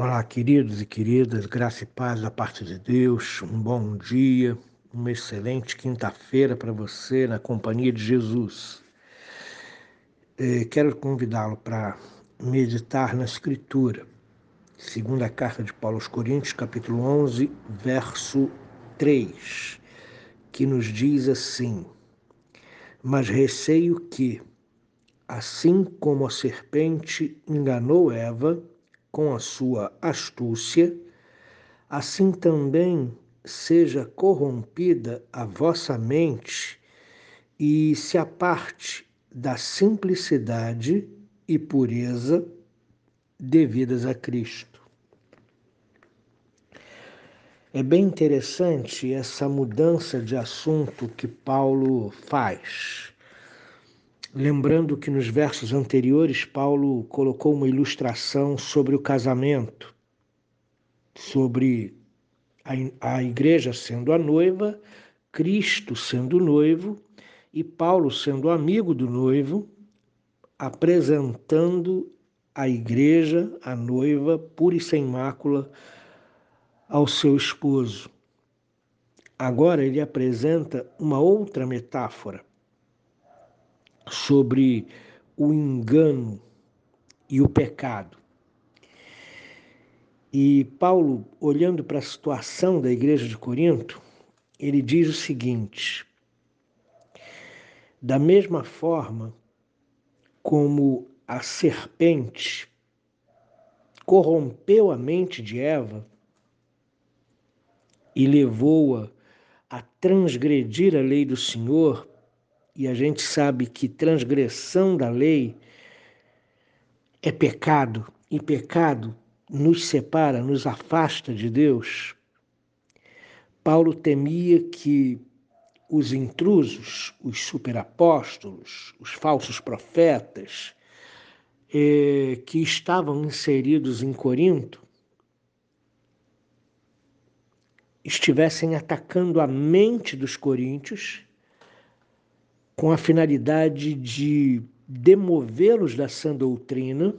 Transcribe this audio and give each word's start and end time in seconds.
Olá, 0.00 0.22
queridos 0.22 0.80
e 0.80 0.86
queridas, 0.86 1.44
graça 1.46 1.82
e 1.82 1.86
paz 1.88 2.20
da 2.20 2.30
parte 2.30 2.64
de 2.64 2.78
Deus, 2.78 3.42
um 3.42 3.60
bom 3.60 3.96
dia, 3.96 4.56
uma 4.94 5.10
excelente 5.10 5.76
quinta-feira 5.76 6.54
para 6.54 6.70
você 6.70 7.26
na 7.26 7.40
companhia 7.40 7.90
de 7.90 8.00
Jesus. 8.00 8.80
Eh, 10.38 10.66
quero 10.66 10.94
convidá-lo 10.94 11.56
para 11.56 11.98
meditar 12.40 13.12
na 13.16 13.24
Escritura, 13.24 14.06
segunda 14.76 15.28
carta 15.28 15.64
de 15.64 15.72
Paulo 15.72 15.96
aos 15.96 16.06
Coríntios, 16.06 16.52
capítulo 16.52 17.00
11, 17.00 17.50
verso 17.68 18.48
3, 18.98 19.80
que 20.52 20.64
nos 20.64 20.86
diz 20.86 21.28
assim: 21.28 21.84
Mas 23.02 23.28
receio 23.28 23.98
que, 23.98 24.40
assim 25.26 25.82
como 25.98 26.24
a 26.24 26.30
serpente 26.30 27.36
enganou 27.48 28.12
Eva, 28.12 28.62
com 29.10 29.34
a 29.34 29.38
sua 29.38 29.92
astúcia, 30.00 30.94
assim 31.88 32.32
também 32.32 33.16
seja 33.44 34.04
corrompida 34.04 35.24
a 35.32 35.44
vossa 35.44 35.96
mente 35.96 36.78
e 37.58 37.94
se 37.96 38.18
aparte 38.18 39.08
da 39.34 39.56
simplicidade 39.56 41.08
e 41.46 41.58
pureza 41.58 42.46
devidas 43.38 44.04
a 44.04 44.14
Cristo. 44.14 44.78
É 47.72 47.82
bem 47.82 48.04
interessante 48.04 49.12
essa 49.12 49.48
mudança 49.48 50.20
de 50.20 50.36
assunto 50.36 51.06
que 51.08 51.28
Paulo 51.28 52.10
faz. 52.10 53.12
Lembrando 54.34 54.94
que 54.94 55.10
nos 55.10 55.26
versos 55.26 55.72
anteriores, 55.72 56.44
Paulo 56.44 57.04
colocou 57.04 57.54
uma 57.54 57.66
ilustração 57.66 58.58
sobre 58.58 58.94
o 58.94 59.00
casamento, 59.00 59.94
sobre 61.14 61.96
a, 63.00 63.22
igreja 63.22 63.72
sendo 63.72 64.12
a 64.12 64.18
noiva, 64.18 64.78
Cristo 65.32 65.96
sendo 65.96 66.36
o 66.36 66.42
noivo 66.42 67.00
e 67.54 67.64
Paulo 67.64 68.10
sendo 68.10 68.50
amigo 68.50 68.92
do 68.92 69.08
noivo, 69.08 69.66
apresentando 70.58 72.12
a 72.54 72.68
igreja, 72.68 73.50
a 73.62 73.74
noiva, 73.74 74.38
pura 74.38 74.76
e 74.76 74.80
sem 74.80 75.06
mácula, 75.06 75.70
ao 76.86 77.06
seu 77.06 77.34
esposo. 77.34 78.10
Agora 79.38 79.82
ele 79.82 80.02
apresenta 80.02 80.86
uma 80.98 81.18
outra 81.18 81.66
metáfora 81.66 82.46
sobre 84.10 84.86
o 85.36 85.52
engano 85.52 86.40
e 87.28 87.40
o 87.40 87.48
pecado. 87.48 88.18
E 90.32 90.64
Paulo, 90.78 91.24
olhando 91.40 91.82
para 91.82 91.98
a 91.98 92.02
situação 92.02 92.80
da 92.80 92.90
igreja 92.90 93.26
de 93.26 93.36
Corinto, 93.36 94.00
ele 94.58 94.82
diz 94.82 95.08
o 95.08 95.12
seguinte: 95.12 96.06
da 98.00 98.18
mesma 98.18 98.62
forma 98.62 99.34
como 100.42 101.08
a 101.26 101.40
serpente 101.40 102.68
corrompeu 104.04 104.90
a 104.90 104.96
mente 104.96 105.42
de 105.42 105.60
Eva 105.60 106.06
e 108.16 108.26
levou-a 108.26 109.10
a 109.68 109.82
transgredir 110.00 110.96
a 110.96 111.00
lei 111.00 111.24
do 111.24 111.36
Senhor 111.36 112.08
e 112.78 112.86
a 112.86 112.94
gente 112.94 113.20
sabe 113.20 113.66
que 113.66 113.88
transgressão 113.88 114.96
da 114.96 115.10
lei 115.10 115.56
é 117.20 117.32
pecado, 117.32 118.06
e 118.30 118.38
pecado 118.38 119.16
nos 119.50 119.86
separa, 119.86 120.40
nos 120.40 120.64
afasta 120.64 121.34
de 121.34 121.50
Deus. 121.50 122.14
Paulo 123.64 123.92
temia 123.92 124.62
que 124.62 125.20
os 125.90 126.12
intrusos, 126.12 127.12
os 127.20 127.42
superapóstolos, 127.44 128.94
os 129.00 129.10
falsos 129.10 129.58
profetas, 129.58 130.72
eh, 131.74 132.40
que 132.46 132.62
estavam 132.62 133.24
inseridos 133.24 134.04
em 134.04 134.12
Corinto, 134.12 134.80
estivessem 138.04 138.76
atacando 138.76 139.40
a 139.40 139.48
mente 139.48 140.14
dos 140.14 140.36
coríntios 140.36 141.26
com 142.78 142.92
a 142.92 142.96
finalidade 142.96 143.92
de 143.92 144.62
demovê-los 144.86 145.96
da 145.96 146.08
sã 146.08 146.32
doutrina 146.32 147.12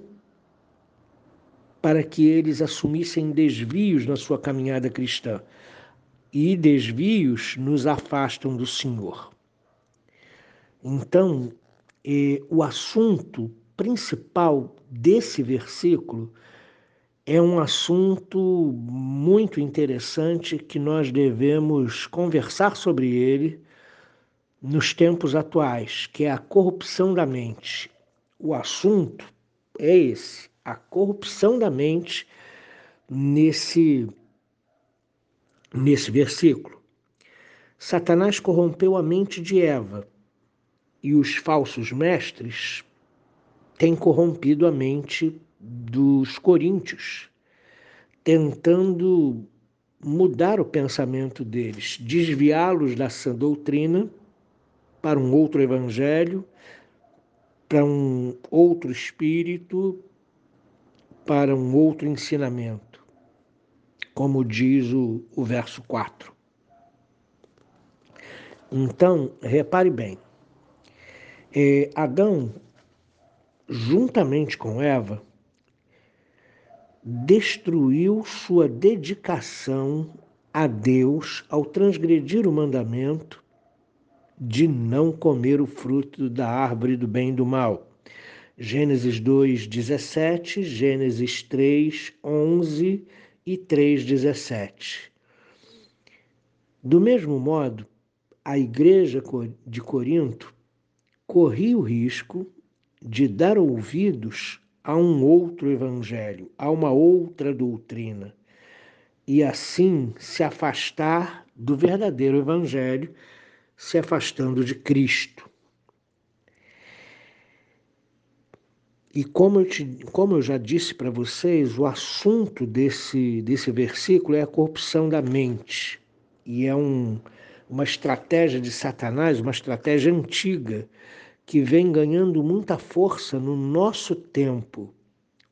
para 1.81 2.01
que 2.01 2.25
eles 2.25 2.61
assumissem 2.61 3.31
desvios 3.31 4.05
na 4.05 4.15
sua 4.15 4.39
caminhada 4.39 4.89
cristã. 4.89 5.41
E 6.31 6.55
desvios 6.55 7.57
nos 7.57 7.85
afastam 7.85 8.55
do 8.55 8.65
Senhor. 8.65 9.31
Então, 10.81 11.51
eh, 12.05 12.41
o 12.49 12.63
assunto 12.63 13.51
principal 13.75 14.73
desse 14.89 15.43
versículo 15.43 16.31
é 17.25 17.41
um 17.41 17.59
assunto 17.59 18.39
muito 18.79 19.59
interessante 19.59 20.57
que 20.57 20.79
nós 20.79 21.11
devemos 21.11 22.07
conversar 22.07 22.77
sobre 22.77 23.13
ele 23.13 23.59
nos 24.61 24.93
tempos 24.93 25.35
atuais, 25.35 26.07
que 26.07 26.25
é 26.25 26.31
a 26.31 26.37
corrupção 26.37 27.13
da 27.13 27.25
mente. 27.25 27.89
O 28.37 28.53
assunto 28.53 29.25
é 29.77 29.95
esse, 29.95 30.49
a 30.63 30.75
corrupção 30.75 31.57
da 31.57 31.69
mente 31.69 32.27
nesse 33.09 34.07
nesse 35.73 36.09
versículo. 36.09 36.81
Satanás 37.77 38.39
corrompeu 38.39 38.97
a 38.97 39.03
mente 39.03 39.39
de 39.39 39.61
Eva 39.61 40.07
e 41.01 41.13
os 41.13 41.35
falsos 41.35 41.91
mestres 41.91 42.83
têm 43.77 43.95
corrompido 43.95 44.67
a 44.67 44.71
mente 44.71 45.39
dos 45.59 46.37
coríntios, 46.37 47.29
tentando 48.23 49.47
mudar 50.03 50.59
o 50.59 50.65
pensamento 50.65 51.45
deles, 51.45 51.97
desviá-los 52.01 52.95
da 52.95 53.09
sã 53.09 53.33
doutrina 53.33 54.09
para 55.01 55.19
um 55.19 55.33
outro 55.33 55.61
evangelho, 55.61 56.45
para 57.67 57.85
um 57.85 58.35
outro 58.49 58.91
espírito, 58.91 60.03
para 61.25 61.55
um 61.55 61.75
outro 61.75 62.07
ensinamento, 62.07 63.05
como 64.13 64.43
diz 64.43 64.91
o, 64.91 65.23
o 65.35 65.43
verso 65.43 65.81
4. 65.83 66.33
Então, 68.71 69.31
repare 69.41 69.89
bem, 69.89 70.17
é, 71.55 71.89
Adão, 71.95 72.53
juntamente 73.67 74.57
com 74.57 74.81
Eva, 74.81 75.21
destruiu 77.03 78.23
sua 78.25 78.67
dedicação 78.67 80.11
a 80.53 80.67
Deus 80.67 81.45
ao 81.49 81.63
transgredir 81.63 82.47
o 82.47 82.51
mandamento 82.51 83.43
de 84.39 84.67
não 84.67 85.11
comer 85.11 85.59
o 85.59 85.65
fruto 85.65 86.29
da 86.29 86.47
árvore 86.47 86.95
do 86.95 87.07
bem 87.07 87.29
e 87.29 87.33
do 87.33 87.45
mal. 87.45 87.91
Gênesis 88.57 89.19
2, 89.19 89.67
17, 89.67 90.63
Gênesis 90.63 91.43
3, 91.43 92.13
11 92.23 93.05
e 93.45 93.57
3, 93.57 94.05
17. 94.05 95.11
Do 96.81 97.01
mesmo 97.01 97.37
modo, 97.39 97.85
a 98.43 98.57
igreja 98.57 99.21
de 99.67 99.81
Corinto 99.81 100.53
corria 101.27 101.77
o 101.77 101.81
risco 101.81 102.47
de 103.01 103.27
dar 103.27 103.57
ouvidos 103.57 104.61
a 104.83 104.95
um 104.95 105.23
outro 105.23 105.69
evangelho, 105.69 106.49
a 106.57 106.71
uma 106.71 106.89
outra 106.89 107.53
doutrina, 107.53 108.33
e 109.27 109.43
assim 109.43 110.13
se 110.17 110.43
afastar 110.43 111.45
do 111.55 111.75
verdadeiro 111.75 112.37
evangelho 112.37 113.13
se 113.79 113.97
afastando 113.97 114.61
de 114.61 114.75
Cristo. 114.75 115.49
E 119.15 119.23
como 119.23 119.61
eu, 119.61 119.65
te, 119.65 119.85
como 120.11 120.35
eu 120.35 120.41
já 120.41 120.57
disse 120.57 120.93
para 120.93 121.09
vocês, 121.09 121.79
o 121.79 121.85
assunto 121.85 122.65
desse, 122.67 123.41
desse 123.41 123.71
versículo 123.71 124.35
é 124.35 124.41
a 124.41 124.47
corrupção 124.47 125.07
da 125.07 125.21
mente. 125.21 125.97
E 126.45 126.65
é 126.65 126.75
um, 126.75 127.21
uma 127.69 127.85
estratégia 127.85 128.59
de 128.59 128.69
Satanás, 128.69 129.39
uma 129.39 129.51
estratégia 129.51 130.13
antiga, 130.13 130.85
que 131.45 131.61
vem 131.61 131.89
ganhando 131.89 132.43
muita 132.43 132.77
força 132.77 133.39
no 133.39 133.55
nosso 133.55 134.13
tempo. 134.13 134.93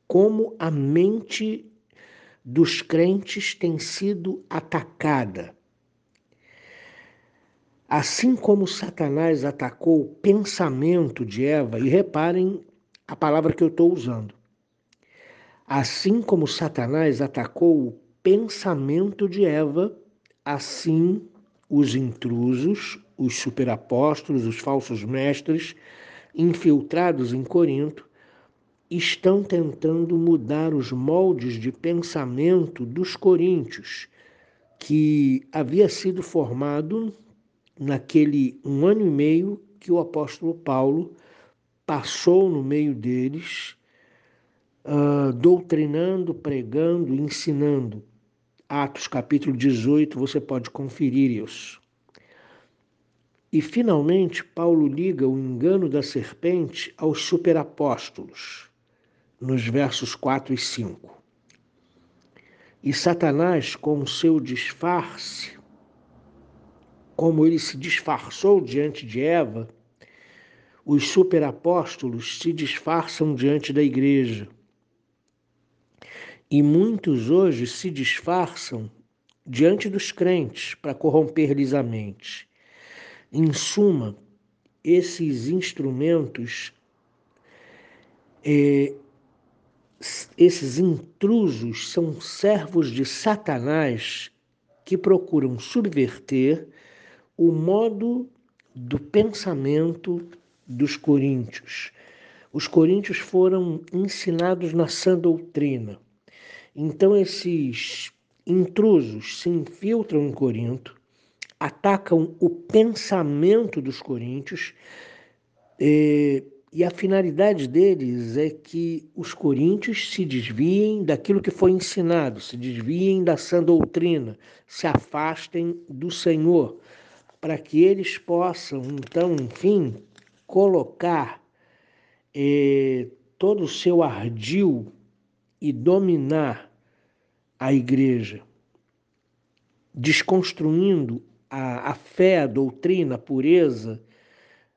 Como 0.06 0.54
a 0.58 0.70
mente 0.70 1.64
dos 2.44 2.82
crentes 2.82 3.54
tem 3.54 3.78
sido 3.78 4.44
atacada. 4.50 5.57
Assim 7.90 8.36
como 8.36 8.66
Satanás 8.66 9.46
atacou 9.46 10.02
o 10.02 10.08
pensamento 10.08 11.24
de 11.24 11.46
Eva, 11.46 11.78
e 11.78 11.88
reparem 11.88 12.60
a 13.06 13.16
palavra 13.16 13.54
que 13.54 13.62
eu 13.62 13.68
estou 13.68 13.90
usando. 13.90 14.34
Assim 15.66 16.20
como 16.20 16.46
Satanás 16.46 17.22
atacou 17.22 17.88
o 17.88 17.98
pensamento 18.22 19.26
de 19.26 19.46
Eva, 19.46 19.96
assim 20.44 21.26
os 21.66 21.94
intrusos, 21.94 22.98
os 23.16 23.38
superapóstolos, 23.38 24.44
os 24.44 24.58
falsos 24.58 25.02
mestres, 25.02 25.74
infiltrados 26.34 27.32
em 27.32 27.42
Corinto, 27.42 28.06
estão 28.90 29.42
tentando 29.42 30.18
mudar 30.18 30.74
os 30.74 30.92
moldes 30.92 31.54
de 31.54 31.72
pensamento 31.72 32.84
dos 32.84 33.16
coríntios, 33.16 34.08
que 34.78 35.48
havia 35.50 35.88
sido 35.88 36.22
formado 36.22 37.14
naquele 37.78 38.60
um 38.64 38.86
ano 38.86 39.06
e 39.06 39.10
meio 39.10 39.62
que 39.78 39.92
o 39.92 39.98
apóstolo 39.98 40.54
Paulo 40.54 41.14
passou 41.86 42.50
no 42.50 42.62
meio 42.62 42.94
deles, 42.94 43.76
uh, 44.84 45.32
doutrinando, 45.32 46.34
pregando, 46.34 47.14
ensinando. 47.14 48.04
Atos 48.68 49.08
capítulo 49.08 49.56
18, 49.56 50.18
você 50.18 50.40
pode 50.40 50.68
conferir 50.70 51.42
isso. 51.42 51.80
E 53.50 53.62
finalmente, 53.62 54.44
Paulo 54.44 54.86
liga 54.86 55.26
o 55.26 55.38
engano 55.38 55.88
da 55.88 56.02
serpente 56.02 56.92
aos 56.98 57.22
superapóstolos, 57.22 58.68
nos 59.40 59.66
versos 59.66 60.14
4 60.14 60.52
e 60.52 60.58
5. 60.58 61.16
E 62.82 62.92
Satanás, 62.92 63.74
com 63.74 64.00
o 64.00 64.06
seu 64.06 64.38
disfarce, 64.38 65.57
como 67.18 67.44
ele 67.44 67.58
se 67.58 67.76
disfarçou 67.76 68.60
diante 68.60 69.04
de 69.04 69.20
Eva, 69.20 69.68
os 70.86 71.08
superapóstolos 71.08 72.38
se 72.38 72.52
disfarçam 72.52 73.34
diante 73.34 73.72
da 73.72 73.82
igreja. 73.82 74.48
E 76.48 76.62
muitos 76.62 77.28
hoje 77.28 77.66
se 77.66 77.90
disfarçam 77.90 78.88
diante 79.44 79.88
dos 79.88 80.12
crentes 80.12 80.76
para 80.76 80.94
corromper-lhes 80.94 81.74
a 81.74 81.82
mente. 81.82 82.48
Em 83.32 83.52
suma, 83.52 84.16
esses 84.84 85.48
instrumentos, 85.48 86.72
é, 88.44 88.94
esses 90.36 90.78
intrusos 90.78 91.90
são 91.90 92.20
servos 92.20 92.92
de 92.92 93.04
Satanás 93.04 94.30
que 94.84 94.96
procuram 94.96 95.58
subverter 95.58 96.68
o 97.38 97.52
modo 97.52 98.28
do 98.74 98.98
pensamento 98.98 100.28
dos 100.66 100.96
coríntios. 100.96 101.92
Os 102.52 102.66
coríntios 102.66 103.18
foram 103.18 103.80
ensinados 103.92 104.72
na 104.72 104.88
sã 104.88 105.16
doutrina. 105.16 106.00
Então, 106.74 107.16
esses 107.16 108.12
intrusos 108.44 109.40
se 109.40 109.48
infiltram 109.48 110.26
em 110.26 110.32
Corinto, 110.32 110.96
atacam 111.60 112.34
o 112.40 112.50
pensamento 112.50 113.80
dos 113.80 114.02
coríntios, 114.02 114.74
eh, 115.78 116.42
e 116.72 116.84
a 116.84 116.90
finalidade 116.90 117.66
deles 117.68 118.36
é 118.36 118.50
que 118.50 119.08
os 119.14 119.32
coríntios 119.32 120.10
se 120.10 120.24
desviem 120.24 121.04
daquilo 121.04 121.40
que 121.40 121.50
foi 121.50 121.70
ensinado, 121.70 122.40
se 122.40 122.56
desviem 122.56 123.22
da 123.22 123.36
sã 123.36 123.62
doutrina, 123.62 124.36
se 124.66 124.86
afastem 124.86 125.80
do 125.88 126.10
Senhor, 126.10 126.78
para 127.40 127.56
que 127.56 127.82
eles 127.82 128.18
possam, 128.18 128.82
então, 128.82 129.34
enfim, 129.34 130.02
colocar 130.46 131.42
eh, 132.34 133.08
todo 133.38 133.64
o 133.64 133.68
seu 133.68 134.02
ardil 134.02 134.92
e 135.60 135.72
dominar 135.72 136.70
a 137.58 137.72
igreja, 137.72 138.42
desconstruindo 139.94 141.22
a, 141.50 141.90
a 141.90 141.94
fé, 141.94 142.40
a 142.40 142.46
doutrina, 142.46 143.14
a 143.16 143.18
pureza, 143.18 144.00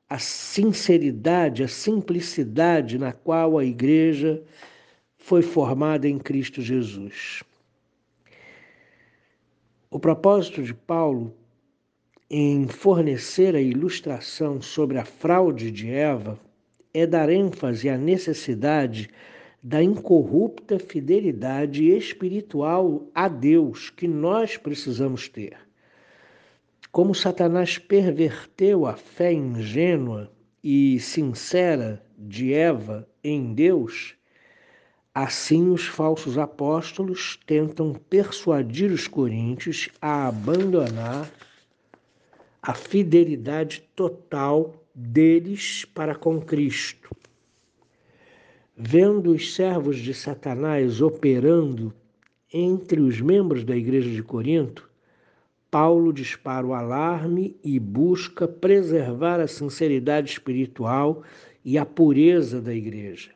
a 0.08 0.18
sinceridade, 0.18 1.62
a 1.62 1.68
simplicidade 1.68 2.98
na 2.98 3.12
qual 3.12 3.58
a 3.58 3.64
igreja 3.64 4.42
foi 5.16 5.42
formada 5.42 6.08
em 6.08 6.18
Cristo 6.18 6.60
Jesus. 6.60 7.42
O 9.90 9.98
propósito 9.98 10.62
de 10.62 10.74
Paulo 10.74 11.34
em 12.34 12.66
fornecer 12.66 13.54
a 13.54 13.60
ilustração 13.60 14.62
sobre 14.62 14.96
a 14.96 15.04
fraude 15.04 15.70
de 15.70 15.90
Eva 15.90 16.40
é 16.94 17.06
dar 17.06 17.28
ênfase 17.28 17.90
à 17.90 17.98
necessidade 17.98 19.10
da 19.62 19.82
incorrupta 19.82 20.78
fidelidade 20.78 21.86
espiritual 21.90 23.06
a 23.14 23.28
Deus 23.28 23.90
que 23.90 24.08
nós 24.08 24.56
precisamos 24.56 25.28
ter. 25.28 25.58
Como 26.90 27.14
Satanás 27.14 27.76
perverteu 27.76 28.86
a 28.86 28.96
fé 28.96 29.30
ingênua 29.30 30.32
e 30.64 30.98
sincera 31.00 32.02
de 32.16 32.54
Eva 32.54 33.06
em 33.22 33.52
Deus, 33.52 34.14
assim 35.14 35.68
os 35.68 35.86
falsos 35.86 36.38
apóstolos 36.38 37.38
tentam 37.46 37.92
persuadir 37.92 38.90
os 38.90 39.06
coríntios 39.06 39.90
a 40.00 40.28
abandonar 40.28 41.30
a 42.62 42.74
fidelidade 42.74 43.82
total 43.96 44.72
deles 44.94 45.84
para 45.84 46.14
com 46.14 46.40
Cristo. 46.40 47.10
Vendo 48.76 49.32
os 49.32 49.54
servos 49.54 49.98
de 49.98 50.14
Satanás 50.14 51.00
operando 51.00 51.92
entre 52.52 53.00
os 53.00 53.20
membros 53.20 53.64
da 53.64 53.76
igreja 53.76 54.10
de 54.10 54.22
Corinto, 54.22 54.88
Paulo 55.68 56.12
dispara 56.12 56.64
o 56.64 56.72
alarme 56.72 57.56
e 57.64 57.80
busca 57.80 58.46
preservar 58.46 59.40
a 59.40 59.48
sinceridade 59.48 60.30
espiritual 60.30 61.24
e 61.64 61.76
a 61.76 61.84
pureza 61.84 62.60
da 62.60 62.72
igreja. 62.72 63.32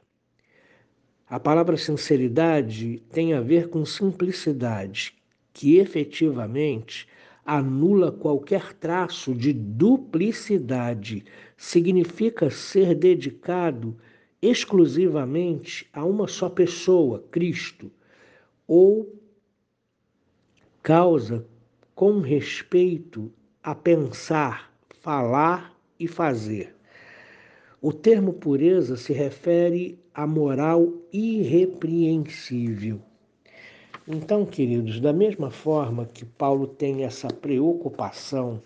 A 1.29 1.41
palavra 1.41 1.77
sinceridade 1.77 3.03
tem 3.11 3.33
a 3.33 3.41
ver 3.41 3.69
com 3.71 3.85
simplicidade, 3.85 5.15
que 5.53 5.79
efetivamente 5.79 7.09
anula 7.47 8.11
qualquer 8.11 8.73
traço 8.75 9.33
de 9.33 9.53
duplicidade, 9.53 11.25
significa 11.57 12.51
ser 12.51 12.95
dedicado 12.95 13.97
exclusivamente 14.43 15.89
a 15.93 16.05
uma 16.05 16.27
só 16.27 16.49
pessoa, 16.49 17.25
Cristo, 17.31 17.91
ou 18.67 19.15
causa 20.83 21.47
com 21.95 22.21
respeito 22.21 23.33
a 23.63 23.75
pensar, 23.75 24.73
falar 25.01 25.73
e 25.99 26.07
fazer. 26.07 26.75
O 27.81 27.93
termo 27.93 28.33
pureza 28.33 28.97
se 28.97 29.13
refere 29.13 29.99
à 30.13 30.27
moral 30.27 30.93
irrepreensível. 31.13 33.01
Então, 34.09 34.47
queridos, 34.47 35.01
da 35.01 35.13
mesma 35.13 35.51
forma 35.51 36.07
que 36.07 36.25
Paulo 36.25 36.69
tem 36.69 37.03
essa 37.03 37.27
preocupação 37.27 38.63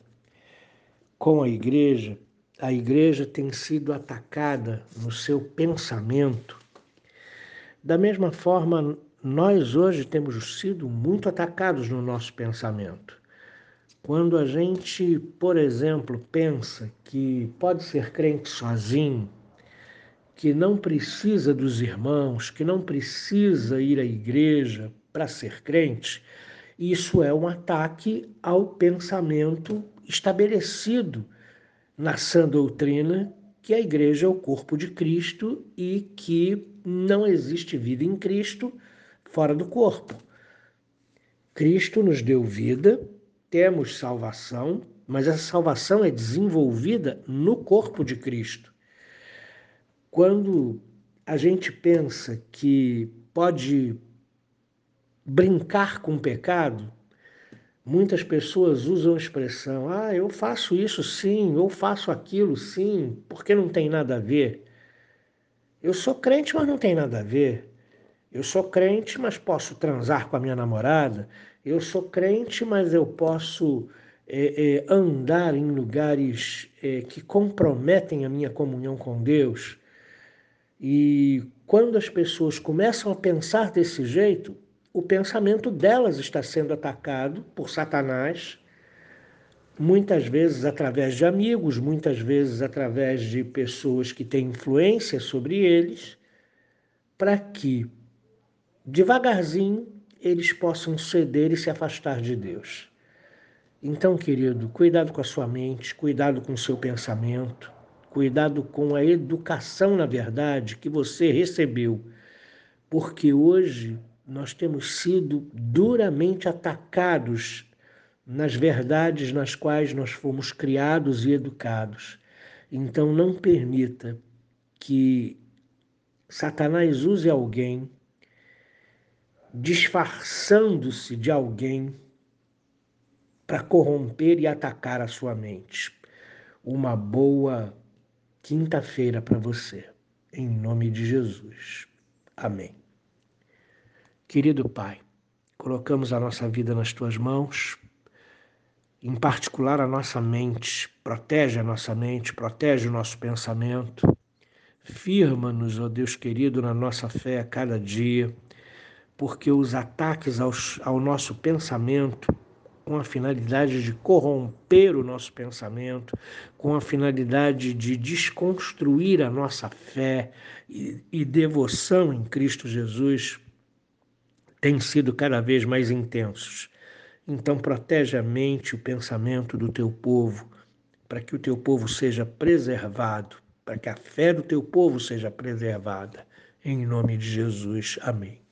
com 1.19 1.43
a 1.43 1.49
igreja, 1.49 2.19
a 2.61 2.71
igreja 2.71 3.25
tem 3.25 3.51
sido 3.51 3.91
atacada 3.91 4.83
no 4.99 5.11
seu 5.11 5.41
pensamento. 5.41 6.59
Da 7.83 7.97
mesma 7.97 8.31
forma, 8.31 8.99
nós 9.23 9.75
hoje 9.75 10.05
temos 10.05 10.61
sido 10.61 10.87
muito 10.87 11.27
atacados 11.27 11.89
no 11.89 12.03
nosso 12.03 12.35
pensamento. 12.35 13.19
Quando 14.03 14.37
a 14.37 14.45
gente, 14.45 15.19
por 15.39 15.57
exemplo, 15.57 16.19
pensa 16.31 16.93
que 17.03 17.51
pode 17.59 17.83
ser 17.83 18.13
crente 18.13 18.51
sozinho, 18.51 19.27
que 20.37 20.53
não 20.53 20.77
precisa 20.77 21.55
dos 21.55 21.81
irmãos, 21.81 22.51
que 22.51 22.63
não 22.63 22.83
precisa 22.83 23.81
ir 23.81 23.99
à 23.99 24.05
igreja 24.05 24.93
para 25.13 25.29
ser 25.29 25.63
crente, 25.63 26.23
isso 26.79 27.23
é 27.23 27.33
um 27.33 27.47
ataque 27.47 28.29
ao 28.43 28.69
pensamento 28.69 29.85
estabelecido 30.05 31.27
na 31.97 32.17
sã 32.17 32.49
doutrina 32.49 33.35
que 33.63 33.75
a 33.75 33.81
igreja 33.81 34.27
é 34.27 34.29
o 34.29 34.35
corpo 34.35 34.77
de 34.77 34.89
Cristo 34.91 35.67
e 35.77 36.01
que 36.17 36.67
não 36.85 37.27
existe 37.27 37.77
vida 37.77 38.05
em 38.05 38.17
Cristo 38.17 38.73
fora 39.31 39.55
do 39.55 39.67
corpo. 39.67 40.17
Cristo 41.53 42.03
nos 42.03 42.23
deu 42.23 42.43
vida 42.43 43.01
temos 43.51 43.99
salvação, 43.99 44.83
mas 45.07 45.27
essa 45.27 45.39
salvação 45.39 46.05
é 46.05 46.11
desenvolvida 46.11 47.21
no 47.27 47.57
corpo 47.57 48.05
de 48.05 48.15
Cristo. 48.15 48.73
Quando 50.09 50.81
a 51.27 51.37
gente 51.37 51.73
pensa 51.73 52.41
que 52.53 53.11
pode 53.35 53.97
brincar 55.25 56.01
com 56.01 56.15
o 56.15 56.21
pecado, 56.21 56.93
muitas 57.85 58.23
pessoas 58.23 58.87
usam 58.87 59.15
a 59.15 59.19
expressão: 59.19 59.89
ah, 59.89 60.15
eu 60.15 60.29
faço 60.29 60.75
isso 60.75 61.03
sim, 61.03 61.57
ou 61.57 61.69
faço 61.69 62.11
aquilo 62.11 62.57
sim, 62.57 63.23
porque 63.29 63.55
não 63.55 63.69
tem 63.69 63.89
nada 63.89 64.17
a 64.17 64.21
ver. 64.21 64.65
Eu 65.83 65.95
sou 65.95 66.15
crente, 66.15 66.55
mas 66.55 66.67
não 66.67 66.77
tem 66.77 66.95
nada 66.95 67.21
a 67.21 67.23
ver. 67.23 67.71
Eu 68.31 68.43
sou 68.43 68.65
crente, 68.65 69.19
mas 69.21 69.39
posso 69.39 69.75
transar 69.75 70.29
com 70.29 70.37
a 70.37 70.41
minha 70.41 70.55
namorada. 70.55 71.29
Eu 71.65 71.81
sou 71.81 72.03
crente, 72.03 72.65
mas 72.65 72.95
eu 72.95 73.05
posso 73.07 73.89
é, 74.27 74.85
é, 74.87 74.93
andar 74.93 75.55
em 75.55 75.71
lugares 75.71 76.69
é, 76.83 77.01
que 77.01 77.21
comprometem 77.21 78.25
a 78.25 78.29
minha 78.29 78.49
comunhão 78.49 78.97
com 78.97 79.21
Deus. 79.23 79.79
E 80.81 81.43
quando 81.67 81.99
as 81.99 82.09
pessoas 82.09 82.59
começam 82.59 83.11
a 83.11 83.17
pensar 83.17 83.73
desse 83.73 84.05
jeito, 84.05 84.57
o 84.93 85.03
pensamento 85.03 85.71
delas 85.71 86.19
está 86.19 86.43
sendo 86.43 86.75
atacado 86.75 87.45
por 87.55 87.71
Satanás, 87.71 88.59
muitas 89.79 90.27
vezes 90.27 90.65
através 90.65 91.15
de 91.15 91.25
amigos, 91.25 91.79
muitas 91.79 92.19
vezes 92.19 92.61
através 92.61 93.23
de 93.23 93.45
pessoas 93.45 94.13
que 94.13 94.25
têm 94.25 94.49
influência 94.49 95.21
sobre 95.21 95.59
eles, 95.59 96.19
para 97.17 97.39
que 97.39 97.87
devagarzinho 98.85 99.87
eles 100.21 100.53
possam 100.53 100.99
ceder 100.99 101.53
e 101.53 101.57
se 101.57 101.71
afastar 101.71 102.21
de 102.21 102.35
Deus. 102.35 102.91
Então, 103.83 104.17
querido, 104.17 104.69
cuidado 104.69 105.13
com 105.13 105.21
a 105.21 105.25
sua 105.25 105.47
mente, 105.47 105.95
cuidado 105.95 106.43
com 106.43 106.53
o 106.53 106.59
seu 106.59 106.77
pensamento, 106.77 107.73
cuidado 108.11 108.63
com 108.63 108.95
a 108.95 109.05
educação, 109.05 109.97
na 109.97 110.05
verdade, 110.05 110.77
que 110.77 110.89
você 110.89 111.31
recebeu, 111.31 112.05
porque 112.91 113.33
hoje 113.33 113.99
nós 114.27 114.55
temos 114.55 114.99
sido 114.99 115.51
duramente 115.53 116.49
atacados 116.49 117.69
nas 118.27 118.55
verdades 118.55 119.33
nas 119.33 119.55
quais 119.55 119.93
nós 119.93 120.11
fomos 120.11 120.53
criados 120.53 121.27
e 121.27 121.33
educados. 121.33 122.19
Então, 122.71 123.13
não 123.13 123.35
permita 123.35 124.17
que 124.79 125.37
Satanás 126.29 127.05
use 127.05 127.29
alguém 127.29 127.91
disfarçando-se 129.53 131.17
de 131.17 131.31
alguém 131.31 132.01
para 133.47 133.65
corromper 133.65 134.39
e 134.39 134.47
atacar 134.47 135.01
a 135.01 135.09
sua 135.09 135.35
mente. 135.35 135.93
Uma 136.63 136.95
boa 136.95 137.77
quinta-feira 138.43 139.21
para 139.21 139.39
você, 139.39 139.91
em 140.33 140.49
nome 140.49 140.89
de 140.89 141.05
Jesus. 141.05 141.89
Amém. 142.37 142.80
Querido 144.31 144.69
Pai, 144.69 145.01
colocamos 145.59 146.13
a 146.13 146.21
nossa 146.21 146.49
vida 146.49 146.73
nas 146.73 146.93
tuas 146.93 147.17
mãos, 147.17 147.77
em 149.03 149.17
particular 149.17 149.81
a 149.81 149.89
nossa 149.89 150.21
mente. 150.21 150.89
Protege 151.03 151.59
a 151.59 151.65
nossa 151.65 151.97
mente, 151.97 152.33
protege 152.33 152.87
o 152.87 152.93
nosso 152.93 153.19
pensamento. 153.19 154.17
Firma-nos, 154.85 155.81
ó 155.81 155.89
Deus 155.89 156.15
querido, 156.15 156.63
na 156.63 156.73
nossa 156.73 157.09
fé 157.09 157.41
a 157.41 157.45
cada 157.45 157.77
dia 157.77 158.33
porque 159.17 159.51
os 159.51 159.75
ataques 159.75 160.39
aos, 160.39 160.79
ao 160.85 161.01
nosso 161.01 161.35
pensamento, 161.35 162.33
com 162.85 162.99
a 162.99 163.03
finalidade 163.03 163.83
de 163.83 163.95
corromper 163.95 164.95
o 164.95 165.03
nosso 165.03 165.33
pensamento, 165.33 166.17
com 166.57 166.77
a 166.77 166.81
finalidade 166.81 167.75
de 167.75 167.97
desconstruir 167.97 169.23
a 169.23 169.29
nossa 169.29 169.69
fé 169.69 170.31
e, 170.69 171.03
e 171.11 171.25
devoção 171.25 172.13
em 172.13 172.23
Cristo 172.23 172.69
Jesus, 172.69 173.41
têm 174.61 174.79
sido 174.81 175.15
cada 175.15 175.41
vez 175.41 175.65
mais 175.65 175.91
intensos. 175.91 176.69
Então, 177.27 177.57
protege 177.57 178.17
a 178.17 178.23
mente, 178.23 178.75
o 178.75 178.79
pensamento 178.79 179.57
do 179.57 179.71
teu 179.71 179.91
povo, 179.91 180.51
para 181.09 181.21
que 181.21 181.35
o 181.35 181.39
teu 181.39 181.57
povo 181.57 181.89
seja 181.89 182.27
preservado, 182.27 183.37
para 183.65 183.79
que 183.79 183.89
a 183.89 183.97
fé 183.97 184.33
do 184.33 184.43
teu 184.43 184.63
povo 184.63 184.99
seja 185.01 185.31
preservada. 185.31 186.27
Em 186.65 186.87
nome 186.87 187.17
de 187.17 187.31
Jesus. 187.31 187.99
Amém. 188.03 188.50